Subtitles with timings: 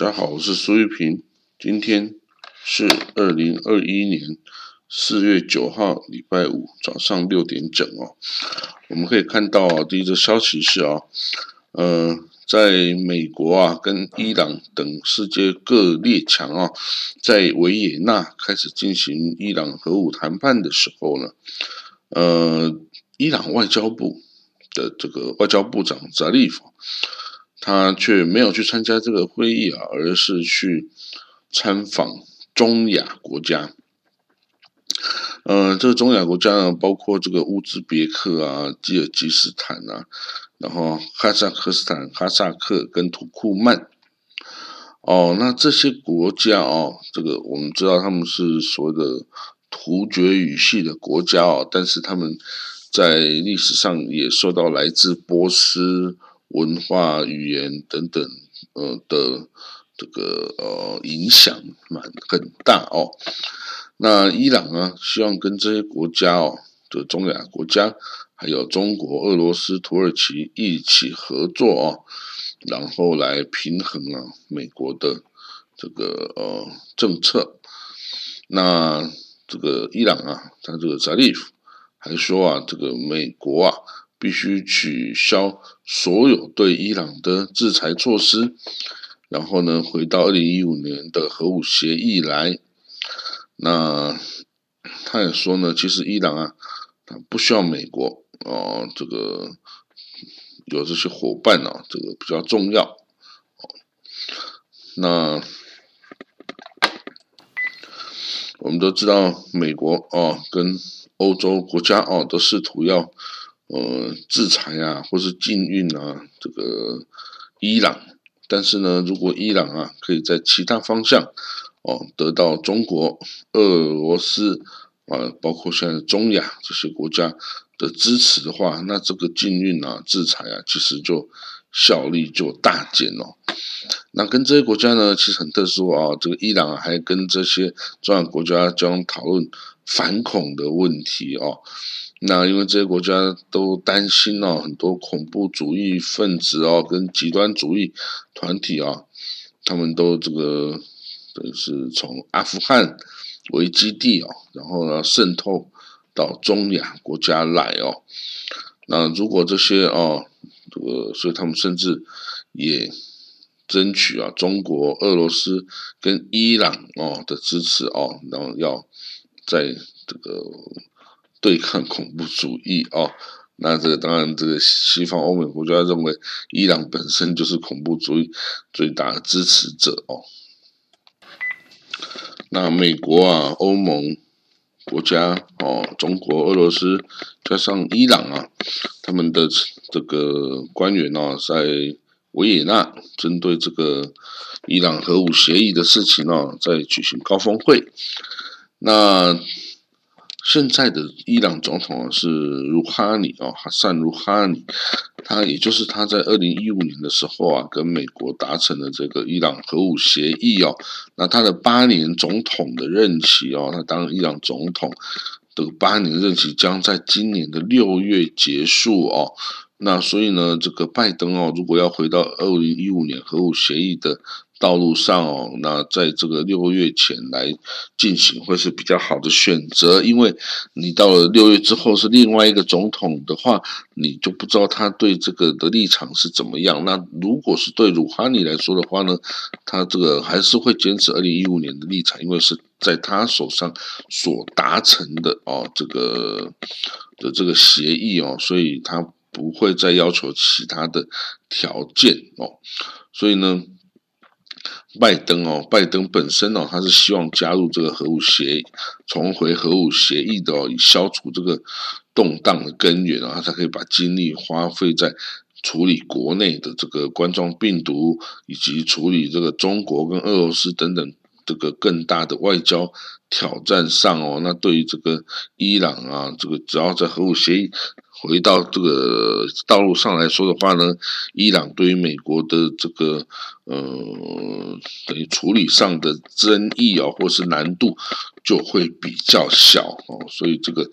[0.00, 1.22] 大家好，我是苏玉平。
[1.58, 2.14] 今天
[2.64, 4.38] 是二零二一年
[4.88, 8.16] 四月九号，礼拜五早上六点整哦。
[8.88, 11.02] 我们可以看到啊，第一个消息是啊，
[11.72, 12.18] 呃，
[12.48, 16.70] 在美国啊，跟伊朗等世界各列强啊，
[17.22, 21.34] 在维也纳开始进行伊朗核武谈判的时候呢，
[22.08, 22.74] 呃，
[23.18, 24.22] 伊朗外交部
[24.74, 26.72] 的这个外交部长扎利夫。
[27.60, 30.88] 他却没有去参加这个会议啊，而是去
[31.52, 32.08] 参访
[32.54, 33.74] 中亚国家。
[35.44, 40.06] 呃，这个中亚国家呢，包括这个乌兹别克啊、吉尔吉斯坦啊，
[40.58, 43.88] 然后哈萨克斯坦、哈萨克跟土库曼。
[45.02, 49.26] 哦，那这些国家哦，这个我们知道他们是所谓的
[49.70, 52.38] 突厥语系的国家哦，但是他们
[52.90, 56.16] 在历史上也受到来自波斯。
[56.50, 58.22] 文化、语言等等，
[58.72, 59.48] 呃的
[59.96, 63.10] 这个呃影响蛮很大哦。
[63.96, 67.94] 那伊朗啊，希望跟这些国家哦，的中亚国家，
[68.34, 72.04] 还有中国、俄罗斯、土耳其一起合作哦，
[72.66, 75.22] 然后来平衡啊美国的
[75.76, 77.60] 这个呃政策。
[78.48, 79.08] 那
[79.46, 81.52] 这个伊朗啊，他这个扎利夫
[81.96, 83.78] 还说啊，这个美国啊。
[84.20, 88.54] 必须取消所有对伊朗的制裁措施，
[89.30, 92.58] 然后呢，回到二零一五年的核武协议来。
[93.56, 94.20] 那
[95.06, 96.54] 他也说呢，其实伊朗啊，
[97.06, 99.56] 他不需要美国哦，这个
[100.66, 102.98] 有这些伙伴呢，这个比较重要。
[104.96, 105.42] 那
[108.58, 110.78] 我们都知道，美国哦，跟
[111.16, 113.10] 欧洲国家哦，都试图要。
[113.72, 117.06] 呃，制裁啊，或是禁运啊，这个
[117.60, 118.00] 伊朗，
[118.48, 121.22] 但是呢，如果伊朗啊可以在其他方向
[121.82, 123.20] 哦得到中国、
[123.52, 124.60] 俄罗斯
[125.06, 127.32] 啊，包括现在中亚这些国家
[127.78, 131.28] 的支持的话，那这个禁运啊、制裁啊，其实就
[131.70, 133.36] 效力就大减哦。
[134.10, 137.72] 那跟这些国家呢，其实很特殊啊，这个伊朗还跟这些
[138.02, 139.48] 中亚国家将讨论
[139.86, 141.60] 反恐的问题哦。
[142.22, 147.94] 那因为这些国家都担心哦，很多恐怖主义分子哦，跟极端主义
[148.34, 149.04] 团体啊，
[149.64, 150.78] 他们都这个
[151.32, 152.98] 等于是从阿富汗
[153.54, 155.70] 为基地哦，然后呢渗透
[156.12, 158.02] 到中亚国家来哦。
[158.86, 160.26] 那如果这些哦，
[160.70, 162.04] 这个所以他们甚至
[162.52, 162.92] 也
[163.66, 165.66] 争取啊，中国、俄罗斯
[166.02, 168.86] 跟伊朗哦的支持哦，然后要
[169.46, 169.74] 在
[170.06, 170.44] 这个。
[171.40, 173.10] 对抗恐怖主义哦，
[173.56, 176.14] 那这个当然，这个西方欧美国家认为
[176.50, 178.30] 伊朗本身就是恐怖主义
[178.72, 180.22] 最大的支持者哦。
[182.50, 184.16] 那美国啊、欧盟
[184.84, 187.04] 国家哦、中国、俄罗斯
[187.44, 188.48] 加上伊朗啊，
[189.02, 189.48] 他们的
[189.92, 191.96] 这个官员呢，在
[192.32, 194.12] 维也纳针对这个
[194.66, 197.86] 伊朗核武协议的事情呢，在举行高峰会。
[198.78, 199.38] 那
[200.42, 204.64] 现在的伊朗总统是鲁哈尼哦，哈桑鲁哈尼，
[205.24, 210.74] 他也就是他在二零一五年的时候啊，跟美国达成了这个伊朗核武协议哦。
[211.16, 214.90] 那他的八年总统的任期哦，他当伊朗总统
[215.54, 219.32] 的八年任期将在今年的六月结束哦。
[219.76, 224.20] 那所以呢，这个拜登哦，如果要回到二零一五年核武协议的。
[224.60, 227.50] 道路上哦，那在这个六个月前来
[227.96, 230.36] 进行会是比较好的选择，因为
[230.74, 233.62] 你到了六月之后是另外一个总统的话，
[233.94, 236.84] 你就不知道他对这个的立场是怎么样。
[236.84, 239.16] 那如果是对鲁哈尼来说的话呢，
[239.64, 243.74] 他这个还是会坚持二零一五年的立场，因为是在他手上
[244.10, 246.52] 所达成的哦，这个
[247.16, 249.00] 的这个协议哦，所以他
[249.32, 251.06] 不会再要求其他的
[251.48, 252.60] 条件哦，
[253.10, 253.62] 所以呢。
[254.98, 258.64] 拜登哦，拜登本身哦，他是希望加入这个核武协议，
[259.06, 261.62] 重回核武协议的哦，以消除这个
[262.12, 265.14] 动荡的根源啊，他才可以把精力花费在
[265.62, 271.12] 处理国内的这个冠状病毒，以及处理这个中国跟俄罗斯等等
[271.44, 272.92] 这个更大的外交
[273.28, 274.40] 挑战上哦。
[274.42, 275.24] 那对于这个
[275.56, 277.70] 伊朗啊，这个只要在核武协议。
[278.22, 280.92] 回到这个道路上来说的话呢，
[281.32, 283.26] 伊朗对于美国的这个
[283.64, 283.74] 呃
[285.06, 287.96] 等于处理上的争议啊，或是难度
[288.44, 290.90] 就会比较小哦，所以这个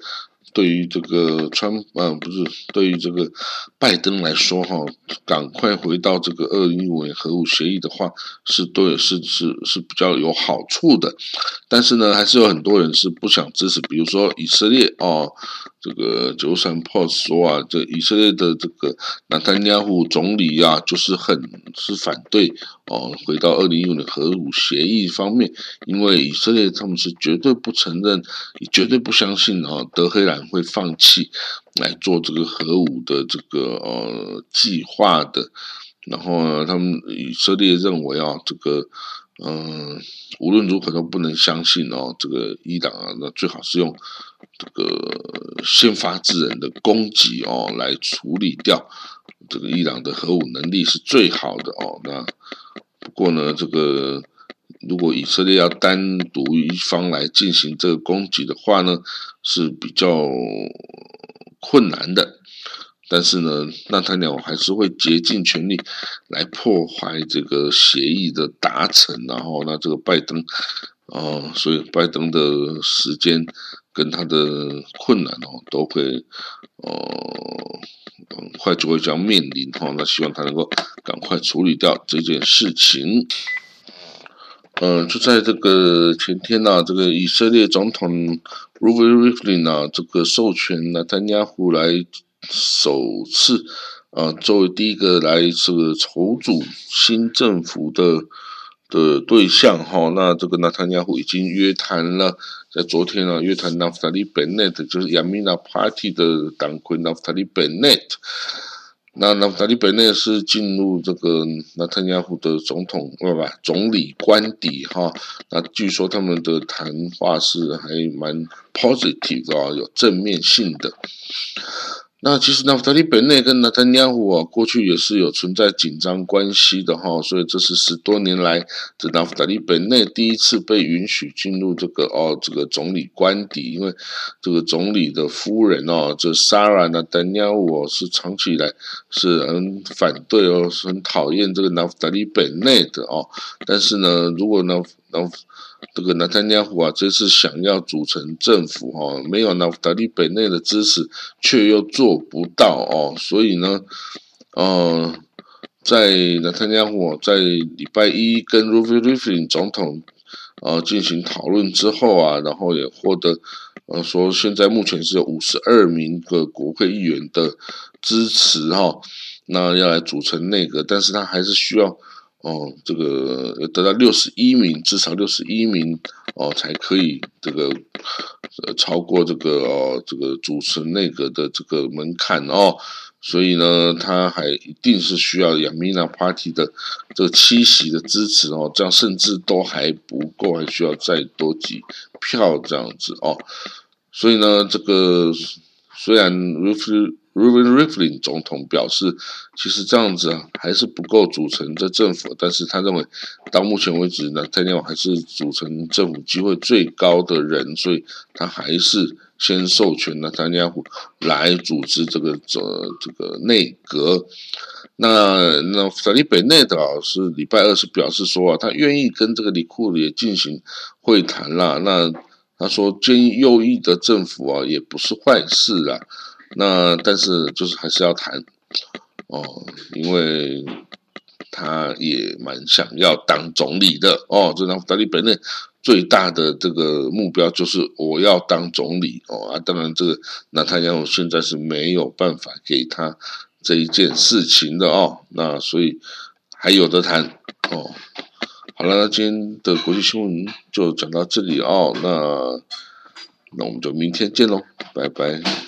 [0.54, 3.30] 对于这个川，嗯，不是对于这个
[3.78, 4.86] 拜登来说，哈，
[5.26, 8.12] 赶快回到这个二零一五年核武协议的话，
[8.46, 11.16] 是对，是是是比较有好处的。
[11.68, 15.32] 但是呢，还是有很多人是不想支持，比如说以色列哦。
[15.80, 18.96] 这个九三 p o s 说啊，这以色列的这个
[19.28, 21.40] 纳坦尼亚胡总理啊，就是很
[21.76, 22.52] 是反对
[22.88, 25.54] 哦，回到二零一五年核武协议方面，
[25.86, 28.24] 因为以色列他们是绝对不承认，
[28.72, 31.30] 绝对不相信啊，德黑兰会放弃
[31.80, 35.52] 来做这个核武的这个呃计划的。
[36.08, 38.88] 然后，他们以色列认为啊，这个
[39.46, 40.02] 嗯，
[40.40, 43.96] 无论如何都不能相信哦，这个伊朗啊，那最好是用。
[44.58, 48.90] 这个先发制人的攻击哦，来处理掉
[49.48, 52.02] 这个伊朗的核武能力是最好的哦。
[52.04, 52.26] 那
[53.00, 54.24] 不过呢，这个
[54.90, 58.98] 如果以色列要单独一方来进行这个攻击的话呢，
[59.44, 60.28] 是比较
[61.60, 62.40] 困难的。
[63.10, 65.80] 但是呢，纳坦鸟还是会竭尽全力
[66.28, 69.16] 来破坏这个协议的达成。
[69.28, 70.44] 然后，那这个拜登
[71.06, 73.46] 哦，所以拜登的时间。
[73.98, 74.38] 跟他的
[75.00, 76.24] 困难哦，都会
[76.84, 77.80] 呃
[78.30, 80.70] 很快就会将面临哈，那希望他能够
[81.04, 83.28] 赶快处理掉这件事情。
[84.80, 88.40] 嗯，就在这个前天呐，这个以色列总统
[88.80, 92.06] r u v e n Rivlin 啊，这个授权纳坦雅胡来
[92.48, 93.02] 首
[93.34, 93.66] 次
[94.12, 98.26] 啊，作为第一个来这个筹组新政府的。
[98.90, 102.38] 的对象哈，那这个纳坦雅胡已经约谈了，
[102.78, 106.24] 在昨天呢约谈纳夫塔利本内特，就是亚米纳 Party 的
[106.60, 108.20] 党魁纳夫塔利本内特。
[109.16, 111.44] 那纳夫塔利本内是进入这个
[111.76, 115.12] 纳坦雅胡的总统不不总理官邸哈。
[115.50, 118.46] 那据说他们的谈话是还蛮
[118.76, 120.94] positive 啊，有正面性的。
[122.20, 128.66] 那其实纳夫达利本内跟纳丹尼亚胡啊，过去也是有存在紧张关系的哈，所以这是十多年来
[128.98, 133.94] 这纳夫达利本内第一次被允许进入这个哦这个总理官邸，因为
[134.42, 138.74] 这个总理的夫人哦，这 Sarah 纳丹尼亚胡是长期以来
[139.12, 143.30] 是很反对哦，是很讨厌这个纳夫达利本内的哦，
[143.68, 144.82] 但是呢，如果呢
[145.94, 151.08] 这个纳坦尼亚胡啊，这次想要组成政府哈，没有纳夫达利本内的支持，
[151.40, 153.82] 却又做不到哦，所以呢，
[154.54, 155.14] 呃，
[155.84, 160.02] 在纳坦尼亚胡在礼拜一跟 Ruvi r i f i n 总统
[160.64, 163.40] 呃进行讨论之后啊，然后也获得
[163.86, 167.56] 呃说现在目前是有五十二名的国会议员的
[168.02, 169.00] 支持哈，
[169.46, 171.98] 那要来组成内阁，但是他还是需要。
[172.42, 176.00] 哦，这个要得到六十一名，至少六十一名
[176.36, 177.68] 哦，才可以这个
[178.66, 182.78] 呃超过这个哦这个主持内阁的这个门槛哦，
[183.22, 186.72] 所以呢，他还一定是需要亚米娜 Party 的
[187.16, 191.82] 这个七席的支持哦，这样甚至都还不够，还需要再多几
[192.22, 193.36] 票这样子哦，
[194.12, 195.34] 所以呢，这个
[195.96, 197.18] 虽然如此。
[197.38, 199.16] Ruben Rivlin 总统表示，
[199.56, 203.06] 其实这样子啊还是不够组成这政府，但是他认为
[203.52, 208.04] 到目前为止呢，泰尼奥还是组成政府机会最高的人，所以
[208.34, 210.74] 他还是先授权呢，泰尼奥
[211.20, 212.60] 来组织这个这
[213.00, 214.26] 这个内阁。
[214.96, 220.60] 那那法利贝内德是礼拜二是表示说啊，他愿意跟这个里库也进行
[221.02, 221.78] 会谈啦。
[221.84, 222.12] 那
[222.58, 226.02] 他说，建议右翼的政府啊，也不是坏事啊。
[226.56, 228.44] 那但是就是还是要谈
[229.28, 230.66] 哦，因为
[231.52, 234.54] 他也蛮想要当总理的哦。
[234.56, 235.38] 这张达利本内
[235.82, 239.60] 最大的这个目标就是我要当总理哦啊。
[239.60, 240.20] 当然这个
[240.52, 243.18] 那他要现在是没有办法给他
[243.62, 245.20] 这一件事情的哦。
[245.30, 246.00] 那所以
[246.56, 247.38] 还有的谈
[247.72, 247.92] 哦。
[248.76, 251.92] 好了，今天的国际新闻就讲到这里哦。
[252.04, 252.62] 那
[253.58, 254.62] 那我们就明天见喽，
[254.94, 255.67] 拜拜。